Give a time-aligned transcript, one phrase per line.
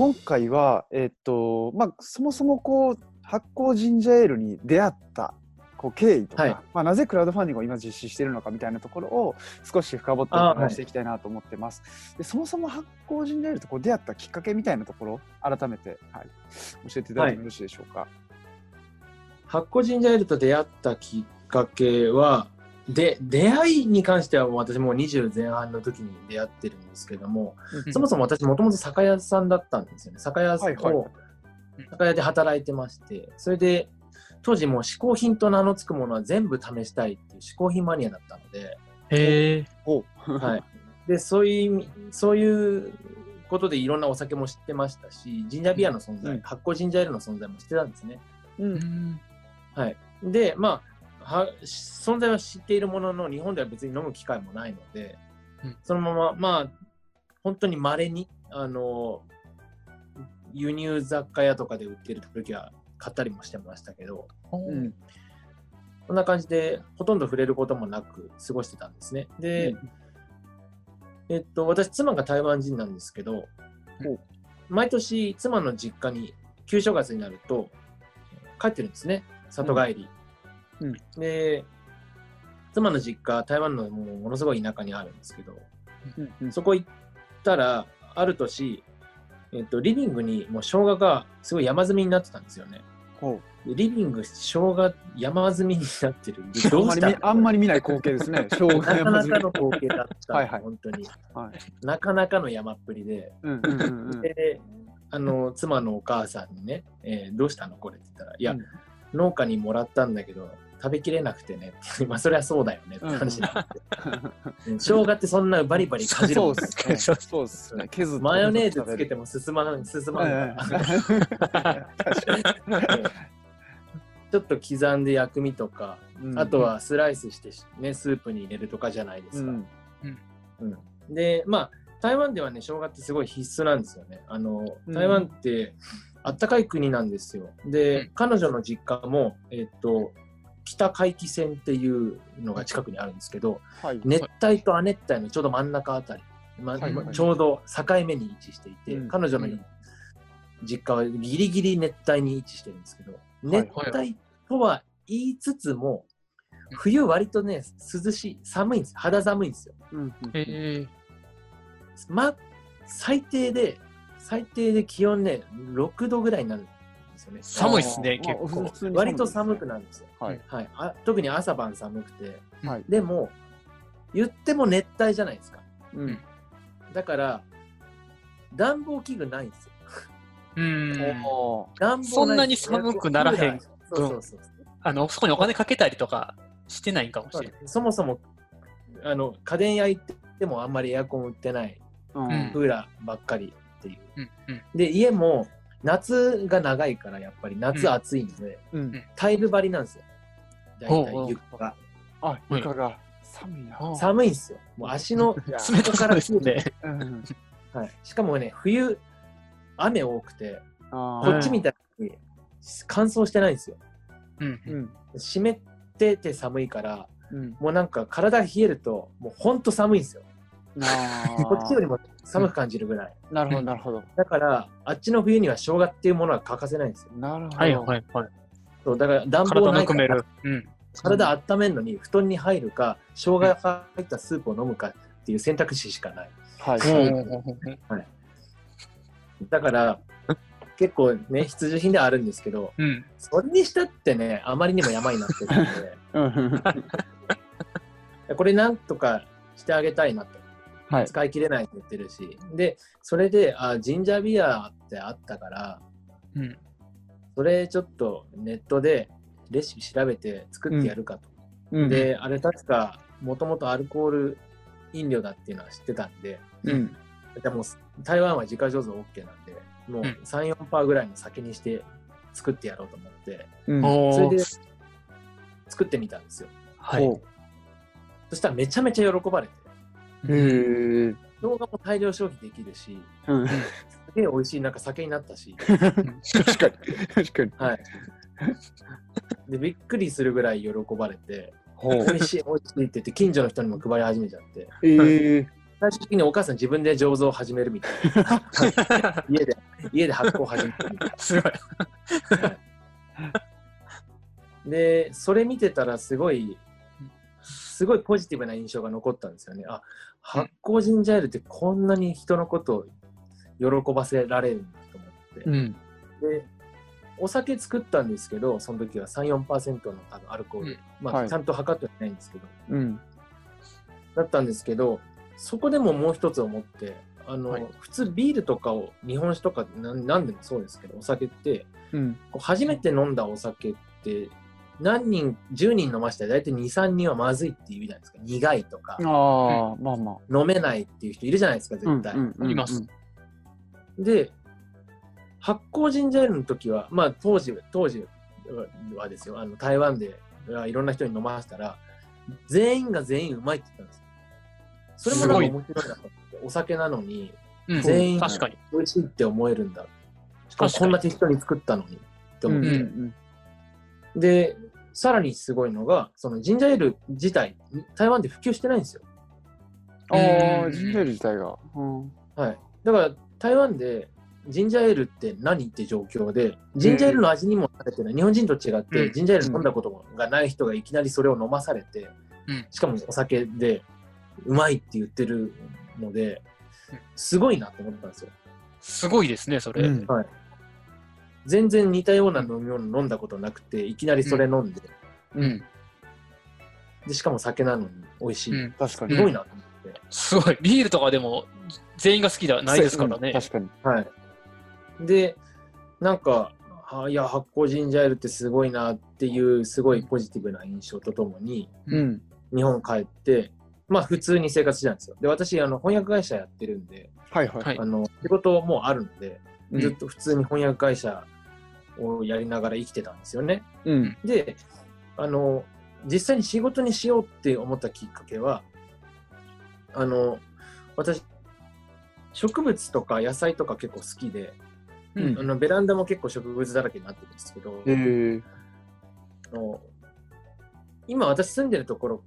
[0.00, 5.34] 今回は、えっとまあ、そもそもこう発酵ジンジャーエールに出会った
[5.76, 11.82] こう経緯とか、はいまあ、なぜクラウドファンディングを今実施しているのかみたいなところを少し深掘ってお話していきたいなと思ってます。
[12.16, 16.26] でそもそも発酵ジンジャーエールとこう出会ったきっかけみたいなところ改めて、はい、
[16.88, 18.08] 教えていただいてもよろしいでしょうか？
[19.44, 22.46] 発酵ジンジャーエールと出会ったきっかけは、
[22.94, 27.56] で、出会いに関しては私もう20前半の時に出会ってるんですけども、
[27.92, 30.18] そもそも私もともと酒屋さんだったんですよね。
[30.18, 31.10] 酒屋はいはいを、
[31.90, 33.88] 酒屋で働いてまして、それで、
[34.42, 38.78] 当時もう嗜好品と名の付くものは全部試したいっていう嗜好品マニアだったので、
[39.10, 39.64] へえ。
[39.84, 40.64] おはい。
[41.06, 42.92] で、そういうそういう
[43.50, 48.18] ことでいろんなお酒も知ってましたし、ジンジャービアの存在、うん発酵ジンジャーエールの存在も知ってたんですね。
[48.58, 49.20] ううんん。
[49.74, 49.96] はい。
[50.22, 50.89] で、まあ、
[51.30, 55.16] は存在は知っているものの、日本では別に飲む機会もないので、
[55.62, 55.76] うん。
[55.82, 56.70] そのまま、まあ、
[57.44, 59.22] 本当に稀に、あの、
[60.52, 64.92] 輸入雑貨屋とかで売ってる時は買ったりもしてましたけど、うん。
[66.08, 69.28] こんな感じで、ほとんど触れることもなく過ごしてたんですね。
[69.38, 69.76] で、
[71.28, 73.44] えっと、私、妻が台湾人なんですけど
[74.68, 76.34] 毎年、妻の実家に、
[76.66, 77.68] 旧正月になると、
[78.60, 80.08] 帰ってるんですね、里帰り。
[80.80, 80.92] うん。
[81.20, 81.64] で、
[82.72, 85.56] 妻の実家、台湾のもうものすごい田舎にあるんですけど、
[86.18, 86.52] うんうん。
[86.52, 86.86] そこ行っ
[87.42, 88.82] たら、ある年、
[89.52, 92.80] えっと、リビングにもう生姜がすごい山積みになってたんですよね。
[93.66, 96.44] リビング、生姜山積みになってる。
[96.70, 98.46] どうしたんまり見あんまり見ない光景ですね。
[98.50, 99.38] 生姜なか山積み。
[99.38, 100.62] なかの光景だった、はいはい。
[100.62, 101.04] 本当に。
[101.34, 101.86] はい。
[101.86, 104.20] なかなかの山っぷりで、うんうんうんうん。
[104.22, 104.60] で、
[105.10, 107.76] あの、妻のお母さんにね、えーどうしたの？
[107.76, 108.64] これって言ったら、いや、うん。
[109.12, 110.48] 農家にもらったんだけど、
[110.82, 111.72] 食べきれなくてね
[112.08, 113.80] まあ、そりゃそうだよねって話になって。
[114.66, 117.16] うん生姜ってそんなバリバリかじるそうもんねですね。
[117.18, 117.88] そうですね。
[118.20, 120.56] マヨネーズつけても進まない、進まない。
[124.30, 125.98] ちょっと刻んで薬味とか、
[126.36, 129.50] あとはスライスして、ね、スープに入れるとかじゃないですか。
[129.50, 129.66] うん
[130.60, 131.70] うんで、まあ、
[132.00, 134.22] 台湾ではね、生姜ってすごい必須なんですよね。
[134.28, 135.74] あの、うん台湾って
[136.22, 137.50] あったかい国なんですよ。
[137.66, 140.12] で、うん彼女の実家も、えっと、
[140.76, 144.00] 北海紀線っていうのが近くにあるんですけど、はい。
[144.04, 146.22] 熱帯と亜熱帯のちょうど真ん中あたり、
[146.58, 149.48] まはいはいちょうど境目に位置していて、うん彼女の
[150.62, 154.16] 実家はギリギリ熱帯に位置してるんですけど、熱帯
[154.48, 156.04] とは言いつつも、
[156.72, 157.62] 冬割とね、
[158.04, 158.94] 涼しい、寒いんです。
[158.96, 159.74] 肌寒いんですよ。
[159.92, 160.44] うんうんへ
[160.82, 160.86] え。
[162.08, 162.34] ま、
[162.86, 163.78] 最低で、
[164.18, 166.79] 最低で気温ね、6度ぐらいになるんです
[167.24, 167.40] よね。
[167.42, 168.70] 寒いっすね、まあ結構普。
[168.70, 170.06] 通に割と寒くなるんですよ。
[170.18, 170.40] はい。
[170.46, 172.40] はい、あ特に朝晩寒くて。
[172.64, 172.84] はい。
[172.88, 173.28] でも、
[174.14, 175.60] 言っても熱帯じゃないですか。
[175.94, 176.18] うん。
[176.92, 177.42] だから、
[178.54, 179.72] 暖房器具ないんですよ。
[180.56, 180.92] うん。
[181.78, 184.40] 暖房そんなに寒くならへんそうそうそう
[184.82, 186.34] あの、そこにお金かけたりとか
[186.68, 187.60] してないんかもしれない。
[187.66, 188.18] そもそも、
[189.04, 190.02] あの、家電屋行っ
[190.38, 191.80] てもあんまりエアコン売ってない、
[192.14, 193.98] うんうんクーラーばっかりっていう。
[194.16, 194.62] うんうん。
[194.74, 195.46] で、家も
[195.82, 199.02] 夏が長いから、やっぱり夏暑いので、うん。
[199.16, 200.04] タイル張りなんですよ。
[200.80, 201.74] 大体床が。
[202.22, 203.76] あ、床が寒いな。
[203.80, 204.58] あ寒いんですよ。
[204.76, 206.64] もう足の 冷たそうですね。
[206.82, 207.24] う ん
[207.72, 208.98] はい、しかもね、冬、
[209.76, 212.12] 雨多くて、こっちみたいに
[212.86, 213.76] 乾燥してないんですよ。
[214.40, 214.76] うんう。
[214.76, 214.90] ん。
[215.18, 215.58] 湿っ
[215.96, 217.56] てて寒いから、うん。
[217.60, 220.22] もうなんか体が冷えると、もうほんと寒いんですよ。
[221.44, 223.12] こっちよりも寒く感じるぐらい。
[223.30, 224.02] なるほど、なるほど。
[224.16, 227.12] だから、あっちの冬には生姜っていうものは欠かせないんですよ。
[227.18, 227.56] なるほど。
[227.56, 228.28] はいはいはい。
[228.84, 230.24] そうだから暖房体ないからぬくめる。
[230.44, 230.68] うん。
[231.02, 234.92] 体温めるのに布団に入るか、生姜が入ったスープを飲むかっ
[235.24, 236.30] ていう選択肢しかない。
[236.58, 236.78] はい。
[236.78, 238.04] うん
[239.48, 239.98] だから、
[240.76, 243.04] 結構ね、必需品ではあるんですけど、うん。
[243.18, 246.20] それにしたってね、あまりにも山になってるので、う
[248.32, 249.24] んこれなんとか
[249.56, 250.39] してあげたいなと。
[250.90, 251.06] はい。
[251.06, 252.36] 使い切れないって言ってるし。
[252.54, 255.80] で、それで、あ、ジンジャービアってあったから、
[256.34, 256.58] うん。
[257.36, 259.08] それちょっとネットで
[259.50, 261.28] レシピ調べて作ってやるかと。
[261.70, 264.38] うん、で、あれ確か、もともとアルコール
[264.92, 266.96] 飲料だっていうのは知ってたんで、うん。
[267.40, 267.62] でも
[268.02, 269.52] 台湾は自家醸造 OK なんで、
[269.88, 271.84] もううん3、4%ぐらいの酒にして
[272.32, 274.44] 作ってやろうと思って、それで
[275.68, 276.48] 作ってみたんですよ。
[276.78, 277.06] はい。
[277.06, 277.20] ほ
[278.28, 279.59] そしたらめちゃめちゃ喜ばれて。
[281.42, 283.48] 動画も大量消費できるし、うん。
[283.48, 283.54] す
[284.14, 287.06] げえ美味しいなんか酒になったし、確かに。
[287.06, 287.52] 確かに。
[287.56, 287.78] はい。
[289.48, 291.52] で、びっくりするぐらい喜ばれて。
[291.82, 295.48] 美味しい、美味しいって言って、近所の人にも配り始めちゃって、ええ。
[295.80, 299.24] 最終的にお母さん自分で醸造を始めるみたいな。
[299.30, 299.56] 家で、
[299.90, 301.14] 家で発酵を始めるみたいな。
[301.16, 301.52] すごい。
[304.66, 306.58] で、それ見てたらすごい、
[307.80, 309.64] すごいポジティブな印象が残ったんですよね。
[309.66, 309.80] あ、
[310.20, 312.84] 発酵ジンジャーエールってこんなに人のこと
[313.60, 315.10] を喜ばせられるんだと思っ
[315.42, 315.44] て。
[315.46, 315.72] うん。
[316.20, 316.44] で、
[317.16, 320.72] お酒作ったんですけど、その時は3、4%の多分アルコール。
[320.72, 323.00] うんまあ、はいちゃんと測ってはないんですけど、うん。
[324.14, 325.00] だったんですけど、
[325.38, 332.18] そこでももう一つ思って、あの、はい普通ビールとかを、日本酒とか何でもそうですけど、お酒って、うん。
[332.30, 333.74] こう初めて飲んだお酒っ
[334.04, 334.28] て、
[334.80, 338.18] 何人、10人飲ましたら大体2、3人はまずいって言うじゃないですか。
[338.22, 340.38] 苦いとか、ああ、まあまあ。
[340.38, 342.14] 飲めないっていう人いるじゃないですか、絶対。
[342.14, 342.82] うんうんうんいます
[343.98, 344.30] で、
[345.40, 348.06] 発酵ジンジャーエールの時は、まあ当時、当時
[348.96, 350.18] はですよ、あの台湾で
[350.66, 351.76] いろんな人に飲ませたら、
[352.46, 354.00] 全員が全員うまいって言ったん
[354.96, 355.14] ですよ。
[355.16, 357.32] それもなんか面白いなと思って、お酒なのに
[357.68, 358.56] うん全員確かに。
[358.72, 359.86] 美味しいって思えるんだ。
[360.48, 361.96] しかもこんな適当に作ったのに。
[361.96, 361.98] っ
[362.40, 363.14] て思ってうんうん
[364.20, 364.56] で、
[364.92, 367.56] さらにすごいのが、そのジンジャーエール自体、
[367.96, 369.02] 台湾で普及してないんですよ。
[370.10, 370.16] あ
[370.62, 371.56] あ、うんジンジャーエール自体が。
[371.74, 372.12] うん。
[372.36, 372.58] はい。
[372.84, 374.08] だから台湾で
[374.48, 378.14] ジンジャーエールって何って状況で、ジンジャーエールの味にも慣れてない。
[378.14, 382.10] 日本人と違って、うんジンジャーエール飲んだことがない人がいきなりそれを飲まされて、
[382.46, 383.82] うんしかもお酒で
[384.44, 385.52] うまいって言ってる
[385.98, 386.42] ので
[386.92, 388.30] うん、すごいなと思ったんですよ。
[388.80, 389.82] すごいですね、それ。
[389.82, 390.26] うんはい。
[391.46, 394.82] 全然似たような飲み物飲んだことなくて、いきなりそれ飲んで、
[395.34, 395.62] うん。
[397.06, 397.90] でしかも酒なのに
[398.20, 398.64] 美味しい。
[398.64, 398.72] うん。
[398.72, 399.14] 確かに。
[399.14, 400.00] すごいなと思って。
[400.10, 400.58] すごい。
[400.60, 401.46] ビールとかでも
[401.96, 403.32] 全員が好きではないですからね。
[403.32, 403.68] 確かに。
[403.82, 405.06] はい。
[405.06, 405.36] で、
[406.00, 406.52] なんか、
[406.90, 412.22] あいや、発酵ジンジャーエールってすごいなっていう、すごいポジティブな印象とともに、うん。
[412.54, 413.52] 日本帰って、
[413.88, 415.16] まあ普通に生活してたんですよ。
[415.20, 417.62] で、私、あの、翻訳会社やってるんで、はいはい。
[417.62, 421.24] はいあの、仕事もあるので、うんずっと普通に翻訳会社
[421.98, 423.62] をやりながら生きてたんですよね。
[423.84, 424.16] うん。
[424.24, 424.56] で、
[425.16, 425.64] あの、
[426.06, 428.62] 実際に仕事にしようって思ったきっかけは、
[429.94, 430.38] あの、
[430.96, 431.22] 私、
[432.32, 434.54] 植物とか野菜とか結構好きで、
[435.16, 438.42] うんあのベランダも結構植物だらけになってるんですけど、ええ。
[439.52, 439.80] あの
[441.08, 442.24] 今私住んでるところ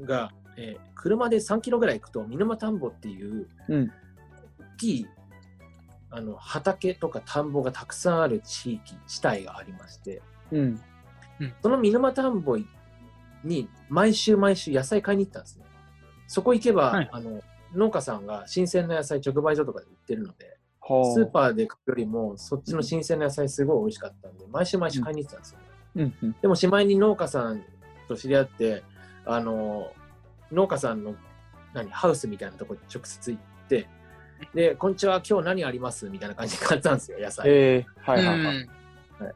[0.00, 3.86] が、えー車で3キロぐらい行くと見沼田んぼっていううん。
[3.88, 5.06] 大きい
[6.10, 10.80] あの畑とか田んぼがたくさんある地域地帯がありましてうん。
[11.62, 12.58] その見沼田んぼ
[13.44, 15.64] に毎週毎週野菜買いに行ったんですね
[16.26, 17.42] そこ行けば、はいあの
[17.72, 21.14] 農家さんが新鮮な野菜直売所とかで売ってるのではあ。
[21.14, 25.58] スーパーで買うよりもそっちの新鮮な野菜すごい美味しかったんで毎週毎週買いに行ってたんですよ、
[25.94, 26.36] うんうん。
[26.42, 27.62] でもしまいに農家さん
[28.08, 28.82] と知り合って、
[29.24, 29.92] あの、
[30.50, 31.14] 農家さんの
[31.72, 33.88] 何ハウスみたいなところに直接行って、
[34.54, 36.08] で、こんにちは、今日何あります？
[36.08, 37.48] みたいな感じで買ったんですよ、野菜。
[37.48, 37.86] ええ。
[38.00, 38.56] はいはいはい。
[38.56, 38.68] はい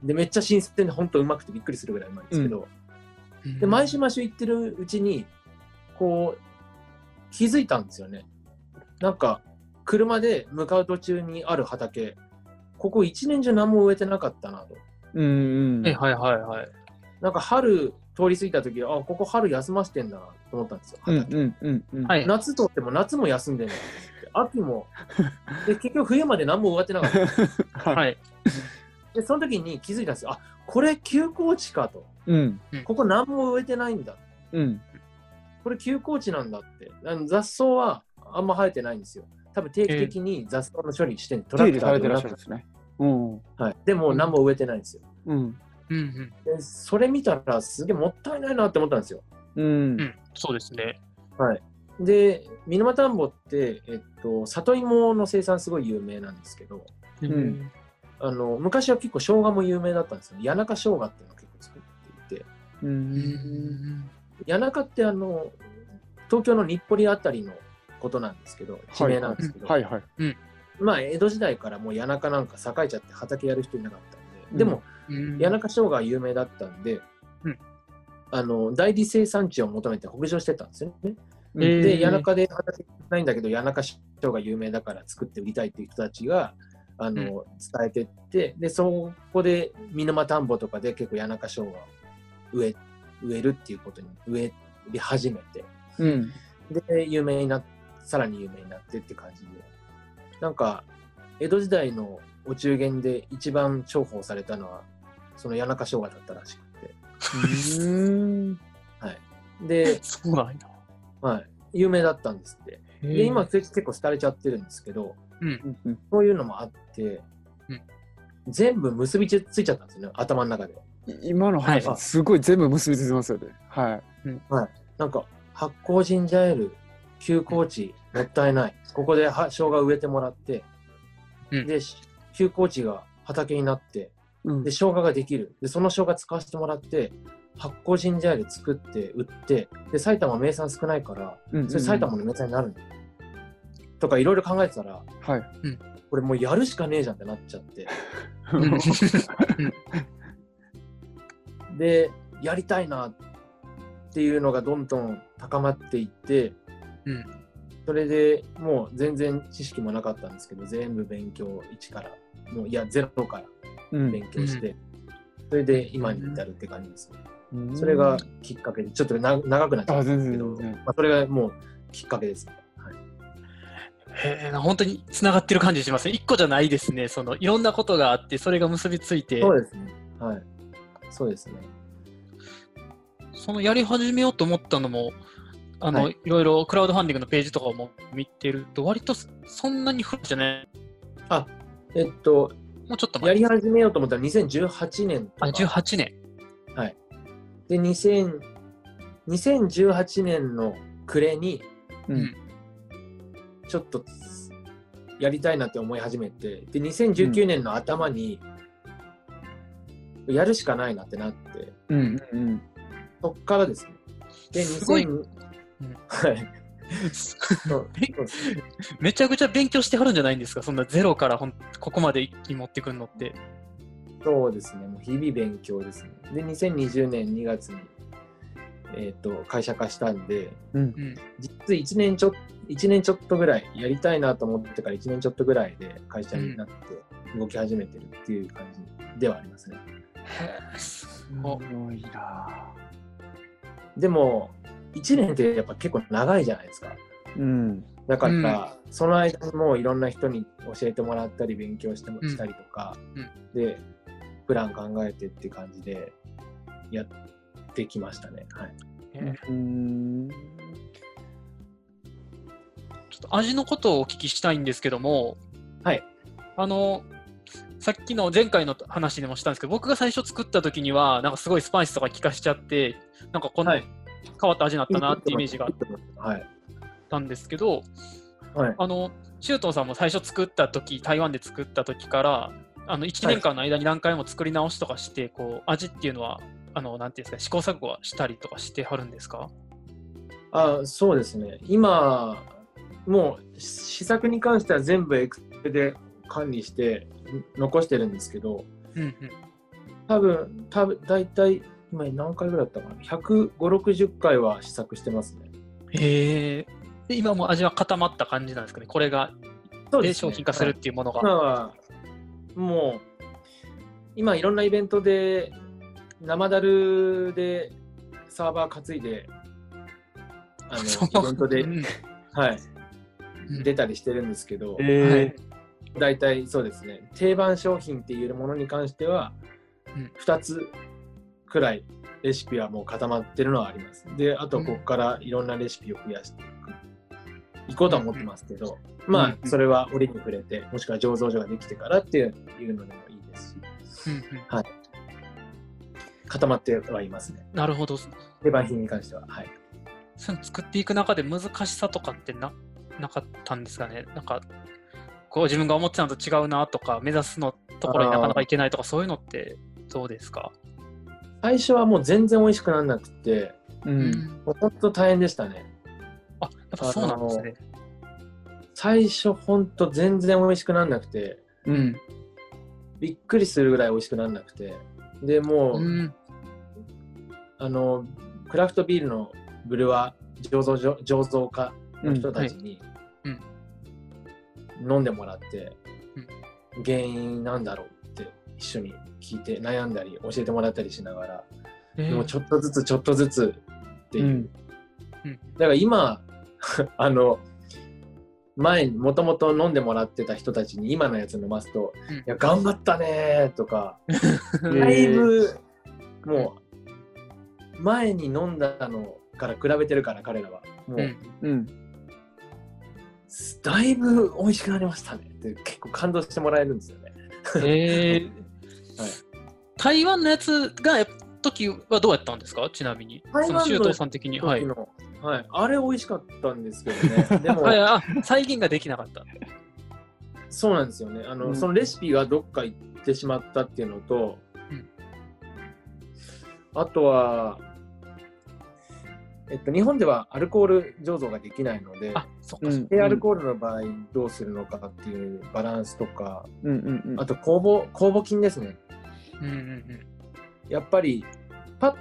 [0.02, 2.68] で、めっちゃ新鮮で、本当うまくてびっくりするぐらいうまいんですけど、
[3.44, 5.26] うんで、毎週毎週行ってるうちに、
[5.98, 6.40] こう、
[7.30, 8.24] 気づいたんですよね。
[9.00, 9.42] なんか、
[9.84, 12.16] 車で向かう途中にある畑、
[12.78, 14.74] ここ一年中何も植えてなかったなと。
[15.12, 15.82] うんうん。
[15.82, 16.68] はいはいはいはい。
[17.20, 21.00] なんか春通り過ぎた時あここ春休ませてんだなと思ったんですよ。
[21.06, 22.04] うん畑うんうんうん。
[22.04, 22.26] はい。
[22.26, 24.86] 夏とっても夏も休んでんだと思って秋も
[25.66, 27.96] で結局冬まで何も植わってなかった は。
[27.96, 28.16] はいい。
[29.14, 32.60] でその時に気づいたんですよあこれ休耕地かとうん。
[32.84, 34.16] ここ何も植えてないんだ
[34.52, 34.80] うん。
[35.62, 39.24] これ休耕地なんだってあの雑草はあんま生えてないんですよ
[39.54, 42.66] 多分定期的に雑草の処理してト手入れされてらっラクターでしゃるんですね。
[42.98, 43.34] うん。
[43.56, 45.36] はい、でも何も植えてないんですようん。
[45.36, 45.58] うん
[45.90, 46.32] うん。
[46.44, 49.22] でそれ見たらすげえもったいないなって思ったんですよ
[49.56, 49.68] うんう。
[50.02, 50.14] ん。
[50.34, 51.00] そうですね。
[51.38, 51.62] はい。
[52.00, 56.84] で、見沼田んぼって、えっと、里芋の生産すごい有名なんですけど、
[57.22, 57.70] ん
[58.20, 60.36] あの、昔は結構生姜も有名だったんですよ。
[60.42, 62.44] 谷中生姜っていうのを結構作っていて、
[62.82, 62.86] う。
[62.86, 64.10] うんん。
[64.46, 65.52] 谷中ってあの、
[66.28, 67.52] 東京の日暮里あたりの
[68.00, 70.02] ことなんですけど、地名なんですけど、はいはい。
[70.80, 74.20] まあ、江戸時代からもう谷中なんか栄えちゃって畑やる人いなかったん
[74.52, 77.00] うんで、でも、うん谷中生姜が有名だったんで、
[77.44, 77.58] うん
[78.30, 81.14] あの、代理生産地を求めて北上してたんですよね。
[81.56, 86.54] えーで、谷中で畑ないんだけど、谷中市長が有名だから作って売りたいっていう人たちが、
[86.98, 91.74] あの、伝えてって、で、そこで、見沼田んぼとかで結構谷中生姜を
[92.52, 92.76] 植え、
[93.22, 95.64] 植えるっていうことに植え始めて、
[95.98, 96.32] うん。
[96.70, 97.64] で、有名になっ
[98.04, 99.48] さらに有名になってって感じで、
[100.40, 100.84] なんか、
[101.40, 104.82] 江戸時代のお中元で一番重宝されたのは、
[105.36, 106.94] その谷中生姜だったらしくて、
[107.80, 107.84] う
[108.52, 108.60] ん。
[109.00, 109.66] はい。
[109.66, 110.54] で、 そうなんや。
[111.24, 112.80] はい、有名だったんですって。
[113.02, 115.76] で、今結構廃れちゃってるんですけど、うん。
[115.84, 117.02] うんそういうのもあって、
[117.68, 117.80] うん
[118.46, 120.74] 全部結びついちゃったんですよね、頭の中で。
[121.22, 123.48] 今の話、はいすごい全部結びついてますよね。
[123.68, 124.02] はい。
[124.98, 126.76] なんか、発酵ジンジャーエール、
[127.20, 128.74] 休耕地、もったいない。
[128.92, 130.62] ここでは生姜植えてもらって、
[131.50, 131.96] うんで、し
[132.34, 134.10] 休耕地が畑になって、
[134.44, 135.54] うんで、生姜ができる。
[135.62, 137.12] で、その生姜使わせてもらって、
[137.56, 142.86] 発酵ジンジャーエール作って、売って、で、埼玉名産少ないから、うんそれ埼玉の名産になるんだよ
[144.00, 145.42] とか、いろいろ考えてたら、はい。
[146.10, 147.86] これもうやるしかねえじゃんってなっちゃって。
[148.52, 148.58] う
[151.74, 152.10] ん で、
[152.42, 153.14] やりたいなっ
[154.12, 156.52] ていうのがどんどん高まっていって、
[157.04, 157.24] うん。
[157.86, 162.10] それでもう全然知識もなかったんですけど、全部勉強1から、
[162.52, 163.44] もういや、ゼロから
[163.92, 164.12] うん。
[164.12, 164.76] 勉強して、
[165.48, 167.18] それで今に至るって感じですね。
[167.52, 170.72] うんそれがきっかけで、ちょっとな長くなっちゃあ全ったんですけど。
[170.72, 171.52] まあ、それがもう
[171.92, 172.52] きっかけですね。
[172.76, 172.94] はい、
[174.26, 176.14] へえ、本当に繋がってる感じしますね。
[176.14, 177.08] 一個じゃないですね。
[177.08, 179.94] そのいろんなことがあって、それが結びついて、そうですね。
[180.18, 180.42] はい。
[181.10, 181.54] そうですね。
[183.34, 185.12] そのやり始めようと思ったのも、
[185.80, 189.14] あの、、はいろいろクラウドファンディングのページとかも見てると、割と
[189.46, 190.68] そんなに古いじゃない、
[191.94, 192.52] えっと、
[192.88, 193.28] もうちょっと前。
[193.28, 195.46] やり始めようと思ったら2018年とか。
[195.46, 196.12] あ、18年。
[197.68, 198.40] で、2000
[199.28, 200.74] 2018年の
[201.06, 201.62] 暮れに、
[202.08, 202.34] うん
[203.66, 204.04] ちょっと
[205.18, 208.38] やりたいなって思い始めて、で、2019年の頭に、
[210.26, 212.62] やるしかないなってなって、うんうん
[213.22, 213.94] そっからですね。
[214.52, 215.24] で、すごい2000ん
[216.08, 216.52] はい。
[219.00, 220.62] めちゃくちゃ勉強してはるんじゃないんですか？
[220.62, 223.34] そんなゼロからほんここまで一気に持ってくるのって。
[224.24, 224.86] そうですね。
[224.86, 226.10] もう日々勉強ですね。
[226.32, 227.76] で、2020年2月に、
[228.96, 231.14] えっ、と、会社化したんで、うんうん。
[231.38, 232.32] 実1年ちょ
[232.68, 236.74] 一年ちょっとぐらいやりたいなと思ってから1年ちょっとぐらいで会社になって
[237.38, 239.76] 動き始めてるっていう感じではありますね。
[240.16, 240.20] へ
[240.74, 242.72] え、すすごごいな。
[243.96, 244.50] でも
[244.94, 246.96] 1年ってやっぱ結構長いじゃないですか。
[247.36, 250.44] うんだから、その間にもういろんな人に
[250.78, 253.78] 教えてもらったり勉強してもうんしたりとか、うんで
[254.46, 256.12] プラン考えてって感じで
[256.90, 257.06] やっ
[257.74, 258.46] てきましたね。
[258.52, 258.74] はい、へ
[259.14, 260.28] えうん
[263.10, 265.36] ちょっと味のことをお聞きしたいんですけども、
[265.84, 266.02] はい。
[266.56, 267.04] あの、
[267.78, 272.96] さっきの前回の話でもしたんですけど、僕が最初作った時には、なんかすごいスパイスとか効かしちゃって、
[273.32, 273.84] なんかこんなはい
[274.40, 275.72] 変わった味になったなってイメージがあっ
[276.16, 276.46] はい。
[277.08, 277.82] たんですけど、
[278.54, 278.74] はい。
[278.76, 279.10] あの、
[279.40, 282.52] 周東さんも最初作った時、台湾で作った時から、
[282.86, 286.40] あの1年間の間に何回も作り直しとかして、こう味っていうのは、
[286.74, 289.48] あの、なんていうんですか、試行錯誤はしたりとかしてはるんですか？
[290.52, 291.58] あそうですね。
[291.66, 292.42] 今、
[293.06, 295.94] もう試作に関しては全部エクセルで
[296.28, 297.06] 管理して
[297.56, 298.64] ん残してるんですけど、
[298.94, 299.16] うんうん。
[300.06, 301.62] 多分、多分大体、
[301.92, 305.50] 今何回ぐらいだったかな ?150、60回は試作してますね。
[305.90, 306.66] へえ。
[307.08, 308.86] で今もう味は固まった感じなんですかね？
[308.86, 309.48] これがで
[309.92, 311.20] そうですね商品化するっていうものが。
[311.20, 311.74] 今は、
[312.54, 313.24] もう、
[314.16, 315.52] 今いろんなイベントで、
[316.20, 317.72] 生だるで
[318.28, 319.26] サーバー担いで、
[320.68, 320.82] あの、
[321.20, 321.84] イベントでう、ん。
[322.32, 322.58] はい、
[323.50, 323.62] うん。
[323.62, 325.34] 出たりしてるんですけど、え
[325.98, 329.32] 大体そうですね、定番商品っていうものに関しては
[329.96, 330.68] うん、2つ
[331.46, 331.84] くらい
[332.22, 334.04] レシピはもう固まってるのはあります。
[334.16, 336.42] で、あとここからいろんなレシピを増やして
[337.68, 337.72] いく。
[337.72, 343.54] いこうとは思ってますけど、まうんあ、それは折に触れて、もしくは醸造所ができてからっていうのでもいいです
[344.04, 344.64] し、うんうん
[346.26, 347.46] 固まってはいますね。
[347.52, 347.96] なるほど。
[348.42, 349.24] 定番品に関しては。
[349.28, 349.50] はい。
[350.16, 352.50] その作っていく中で難しさとかってな
[352.98, 354.06] なかったんですかね。
[354.14, 354.40] なんか、
[355.28, 359.58] こう自分が思ってたのと違うなとか、目指すのところになかなかいけないとか、そういうのって
[359.92, 360.50] どうですか？
[361.42, 363.54] 最初はもう全然美味しくならなくて、
[363.84, 364.12] ううん
[364.46, 365.73] もう本当大変でしたね。
[366.44, 367.54] あ、やっぱそうなんですね。
[368.74, 371.96] 最初本当全然美味しくならなくて、うん。
[373.00, 374.74] びっくりするぐらい美味しくならなくて、
[375.22, 376.14] でもう、うん。
[377.58, 378.04] あの、
[378.50, 379.30] クラフトビールの
[379.66, 381.72] ブルワー、醸造所醸造家
[382.02, 382.80] の人たちに
[383.24, 384.92] うん。
[384.92, 385.72] 飲んでもらって、
[386.84, 391.44] 原因なんだろうって一緒に聞いて悩んだり教えてもらったりしながら、
[391.96, 393.54] えでもちょっとずつちょっとずつ
[394.06, 394.24] っていう。
[394.24, 394.28] う
[395.28, 395.38] ん。
[395.54, 396.20] だから今、
[396.96, 397.38] あの、
[398.56, 403.98] 前にもともと飲んでもらってた人たちに今のやつ飲ますと、うんいや、頑張ったねーとか、
[404.62, 405.58] う んだいぶ、
[406.24, 406.56] も
[407.78, 410.62] う、前に飲んだのから比べてるから、彼らは。
[410.86, 411.66] もう、うんうん
[413.64, 417.12] だいぶ美味しくなりましたねって結構感動してもらえるんですよね。
[417.56, 418.30] えー
[418.96, 419.10] はい
[419.76, 421.08] 台湾のやつがやっ
[421.42, 422.70] 時はどうやったんですか？
[422.72, 423.24] ちなみに。
[423.32, 424.40] 台湾のその周東さん的に。
[424.40, 424.66] はい時。
[424.68, 424.88] の
[425.24, 427.40] はい、あれ美味しかったんですけどね。
[427.40, 429.24] でも、はい、あ再現ができなかった。
[430.50, 431.24] そうなんですよね。
[431.26, 434.38] あの、うんそのレシピがどっか行ってしまったっていうのと、
[434.70, 434.88] うん
[436.76, 437.58] あとは、
[439.48, 442.68] えっと、日本ではアルコール醸造ができないので、あ、そっか。
[442.68, 448.76] うん低アルコールの場合どうするのかっていうバランスとか、うんうんうんあと酵母酵母菌ですね。
[449.40, 450.06] うんうんうん。
[450.68, 451.24] やっぱり
[451.78, 451.96] パッ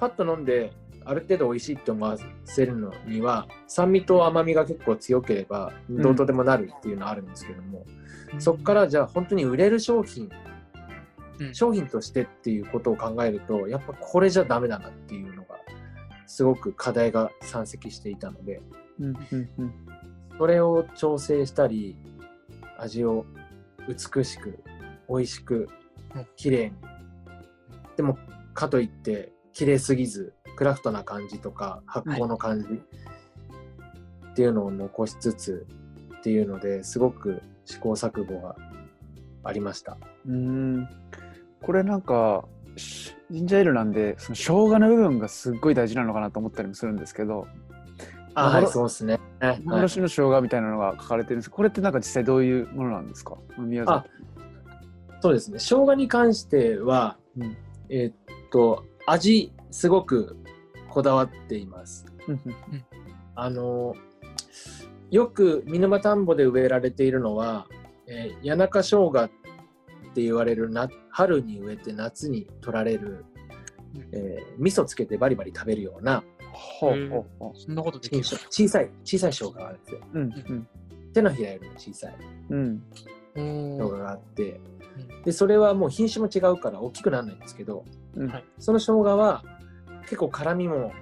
[0.00, 0.72] パッと飲んで
[1.04, 7.84] ある程度美味しいって思わせるのには酸味と甘みが結構強ければどうとでもなるっていうのはあるんですけども、
[8.38, 10.30] そこからじゃあ本当に売れる商品、
[11.38, 11.54] うん。
[11.54, 15.56] 商品としてっていうことを考えるとやっぱこれじゃダメだなっていうのが
[16.26, 18.60] すごく課題が山積していたので
[19.00, 19.74] うんうんうん。
[20.38, 21.96] それを調整したり
[22.78, 23.26] 味を
[23.88, 24.58] 美しく
[25.08, 25.68] 美味しく
[26.14, 26.26] うん。
[26.36, 26.76] 綺麗に。
[27.96, 28.18] でも
[28.54, 32.68] かといって綺麗すぎずクラフトな感じとか発酵の感じ
[34.30, 35.66] っていうのを残しつつ
[36.18, 38.56] っていうのですごく試行錯誤が
[39.42, 39.98] ありました。
[40.26, 40.88] うーん。
[41.62, 42.44] これなんか
[42.76, 47.46] しジンジャーエールなんでその生姜の部分がすっごい大事なのかなと思ったりもするんですけど
[48.34, 49.20] あはい、幻そうですね。
[49.40, 51.50] はい幻の生姜みたいなのが書かれてるんです。
[51.50, 53.36] これってなんか実際どういうものなんですか？
[53.58, 54.08] 宮崎。
[55.20, 55.58] そうですね。
[55.58, 57.56] 生姜に関しては、うん。
[57.88, 58.14] えーっ
[58.50, 60.36] と、味、すごく
[60.94, 62.06] こだわっています。
[62.28, 62.40] うん
[63.36, 63.94] あの、
[65.10, 67.66] よく見沼田んぼで植えられているのは、
[68.06, 69.28] えー谷中生姜っ
[70.14, 73.24] て言われるな春に植えて夏に取られる、
[74.12, 76.22] えー味噌つけてバリバリ食べるような
[76.52, 80.00] ほうほうほそんなことでき品る種小さい小さい生姜があるんですよ。
[80.12, 80.68] ううんうん。
[81.12, 82.16] 手のひらよりも小さい
[82.50, 82.82] うん。
[83.34, 84.60] 生姜のがあって
[85.12, 85.22] うん。
[85.22, 88.28] でそれはもう品種も違うから大きくならないんですけど、うん。
[88.28, 88.44] はい。
[88.60, 89.42] その生姜は
[90.04, 90.92] 結構辛みも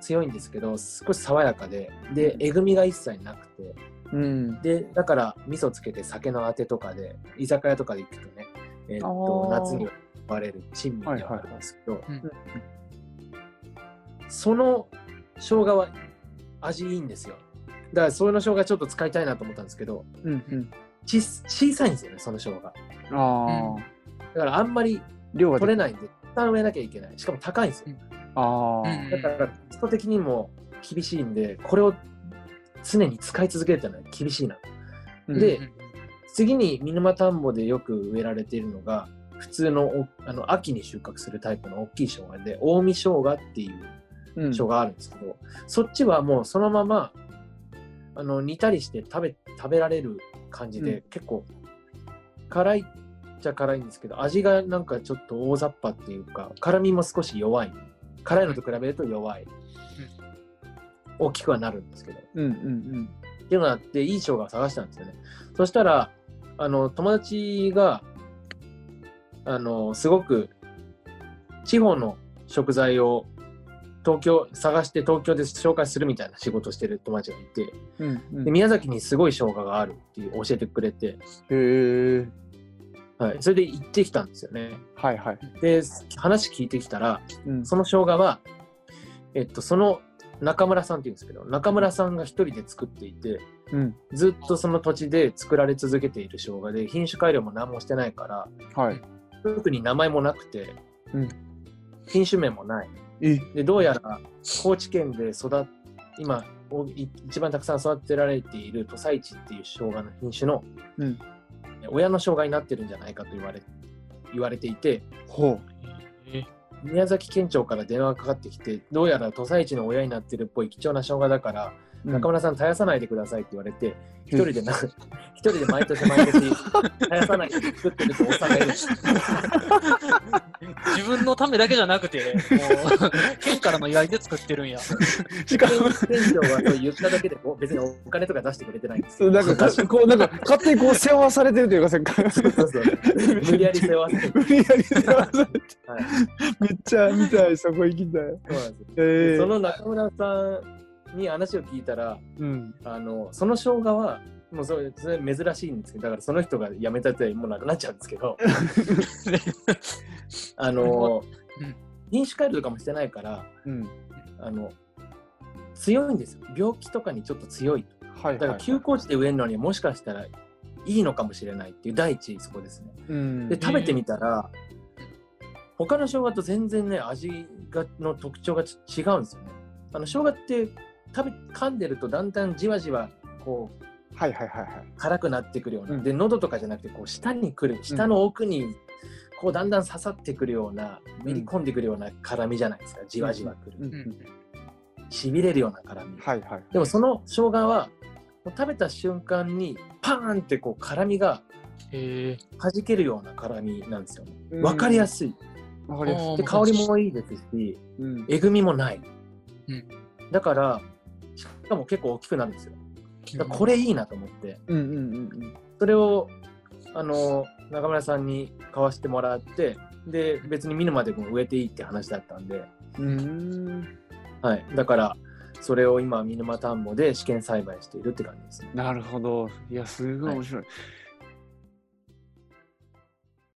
[0.00, 3.74] 強いんですけど少し爽やかででえぐみが一切なくて。
[4.12, 4.60] うん。
[4.60, 8.46] でだから味噌つけて酒のあてとかで居酒屋とかで行くとね、
[8.88, 9.88] えーっと夏に
[10.26, 12.30] 割れる珍味ではあるんですけど、うん。
[14.28, 14.88] その
[15.36, 15.88] 生姜は
[16.60, 17.36] 味いいんですよ。
[17.92, 20.70] だからその生姜ちょっと使いたいなと思ったんですけどうんうん。
[21.06, 22.60] ち小さいんですよねその生姜。
[22.60, 22.72] だ
[23.12, 23.76] あ
[24.34, 25.00] あからあんまり
[25.34, 27.12] 量が取れないんで一旦植えなきゃいけない。
[27.16, 27.96] しかも高いんですよ。
[28.34, 30.50] ああうんだからコスト的にも
[30.88, 31.92] 厳しいんでこれを
[32.84, 34.56] 常に使い続けるってのは厳しいな。
[35.28, 35.70] でうん。
[36.32, 43.74] 次に見沼田んぼでよく植えられているのが普通のおあの秋に収穫するタイプの大きい生姜で近江生姜っていう
[44.36, 44.50] うん。
[44.52, 47.12] 生姜があるんですけど、そっちはもうそのまま
[48.14, 50.18] あの煮たりして食べ食べられる
[50.50, 51.02] 感じで、うん。
[51.10, 51.44] 結構
[52.48, 52.99] 辛いっ
[53.40, 57.72] ちゃ辛いんですけど味がなんかちょっと大雑把っていうか辛みも少し弱い。
[58.22, 59.46] 辛いのと比べると弱い、
[61.18, 62.18] 大きくはなるんですけど。
[62.34, 65.14] うんうんっていうのがあって、いい生姜を探したんですよね。
[65.56, 66.12] そしたら、
[66.56, 68.00] あの、友達が、
[69.44, 70.50] あの、すごく、
[71.64, 73.26] 地方の食材を
[74.04, 78.44] 東京、探して東京で紹介するみたいな仕事をしてる友達がいて、うんうん。
[78.44, 81.18] で宮崎にすごい生姜があるっていう教えてくれて、へ
[81.50, 82.28] え
[83.20, 84.78] はい、それで行ってきたんですよね。
[84.96, 85.38] はいはい。
[85.60, 85.82] で、
[86.16, 87.66] 話聞いてきたら、うん。
[87.66, 88.40] その生姜は、
[89.34, 90.00] えっと、その
[90.40, 93.40] 中村さんっていうんですけど、中村さんが一人で作っていて、
[93.72, 93.94] うん。
[94.14, 99.02] ずっとその土地で作られ続けている生姜で品種改良も何もしてないからはい。
[99.42, 100.74] 特に名前もなくて、
[101.12, 101.28] うん。
[102.06, 102.90] 品種名もない。
[103.20, 103.38] え。
[103.54, 104.18] でどうやら
[104.62, 105.66] 高知県で育っ
[106.18, 106.44] 今
[106.94, 110.64] 一番たくさん育てられている土佐市っていう生姜の品種の、
[110.98, 111.18] うん
[111.88, 113.62] 親の生姜になってるんじゃないかと言われ
[114.32, 115.60] 言われていてほ
[116.26, 116.44] え
[116.82, 123.94] 宮崎県庁から電話がかかってきてどうやら土佐市の親になってるっぽい貴重な生姜だから、う中村さん絶やさないでくださいって言われて
[124.26, 124.72] 一人でな
[125.34, 126.54] 一人で毎年毎年絶
[127.10, 128.66] やさないで作ってるとおっさんがいる。
[130.96, 132.18] 自分のためだけじゃなくて、
[132.50, 133.10] もう、
[133.40, 134.78] 県からの依頼で作ってるんや。
[134.78, 134.94] し
[135.58, 135.72] かも
[136.06, 142.84] 店長はそう言っただけでも別にお金とか出してくれてないんですそうなんか こうなんか勝手にこう世話されてるというかせっかくそうそうそう。
[143.16, 144.30] 無理やり世話して。
[144.34, 145.60] 無理やり世話されて。
[145.86, 146.04] はい。
[146.60, 148.22] めっちゃ見たいそこ行きたい。
[148.22, 148.86] そうなんですよ。
[148.96, 150.80] ええその中村さん
[151.14, 152.74] に話を聞いたらうん。
[152.84, 154.20] あのその生姜は
[154.50, 158.36] もうそれ珍しいんですけどだからその人が辞めたってもうなくなっちゃうんですけど
[160.56, 161.22] あの、
[161.60, 161.76] うん。
[162.10, 163.88] 品種改良とかもしてないからうん。
[164.38, 164.72] あの
[165.74, 166.40] 強いんですよ。
[166.56, 167.84] 病気とかにちょっと強い
[168.22, 170.30] はいだから休耕地で植えるのにもしかしたらい
[170.86, 172.92] いのかもしれないっていう第一そこですね。
[173.08, 173.48] うん。
[173.48, 174.50] で食べてみたら、
[175.78, 179.48] 他の生姜と全然ね味がの特徴がち違うんですよね。
[179.92, 180.68] あの生姜って
[181.14, 183.08] 食べ噛んでるとだんだんじわじわ
[183.44, 184.70] こうはいはいはいはい。
[184.96, 186.02] 辛くなってくるような、うん。
[186.02, 188.74] で喉とかじゃなくてこう舌にくる舌の奥に
[189.40, 193.00] こうだんだん刺さってくるようなめり込んでくるような辛みじゃないですか。
[193.08, 194.16] じわじわくる、うんうん
[195.12, 196.64] しびれるような辛み、はいはい。
[196.72, 197.88] でもその生姜は
[198.44, 201.42] もう食べた瞬間にパーンってこう辛みが
[201.90, 202.38] へえ。
[202.58, 204.24] 弾けるような辛みなんですよ。
[204.24, 204.62] ねうん。
[204.62, 205.34] わかりやすい。
[205.88, 206.36] わかりやすい。
[206.36, 208.26] で香りもいいですしうん。
[208.28, 209.00] えぐみもない、
[209.66, 209.84] うん。
[210.30, 210.99] だからし
[211.70, 212.74] かも結構大きくなるんですよ
[213.36, 216.28] だこれいいなと思ってうんうんうんそれを
[216.94, 222.64] あの中村さんに買わせてもらってで別に見るまでも植えていいって話だったんで、
[222.98, 223.20] うん。
[223.20, 223.98] うん。
[224.42, 225.16] はい、だから
[225.60, 228.70] それを今見沼田んぼで試験栽培しているって感じですね。
[228.74, 229.48] なるほど。
[229.70, 230.64] いや、すごい面白い。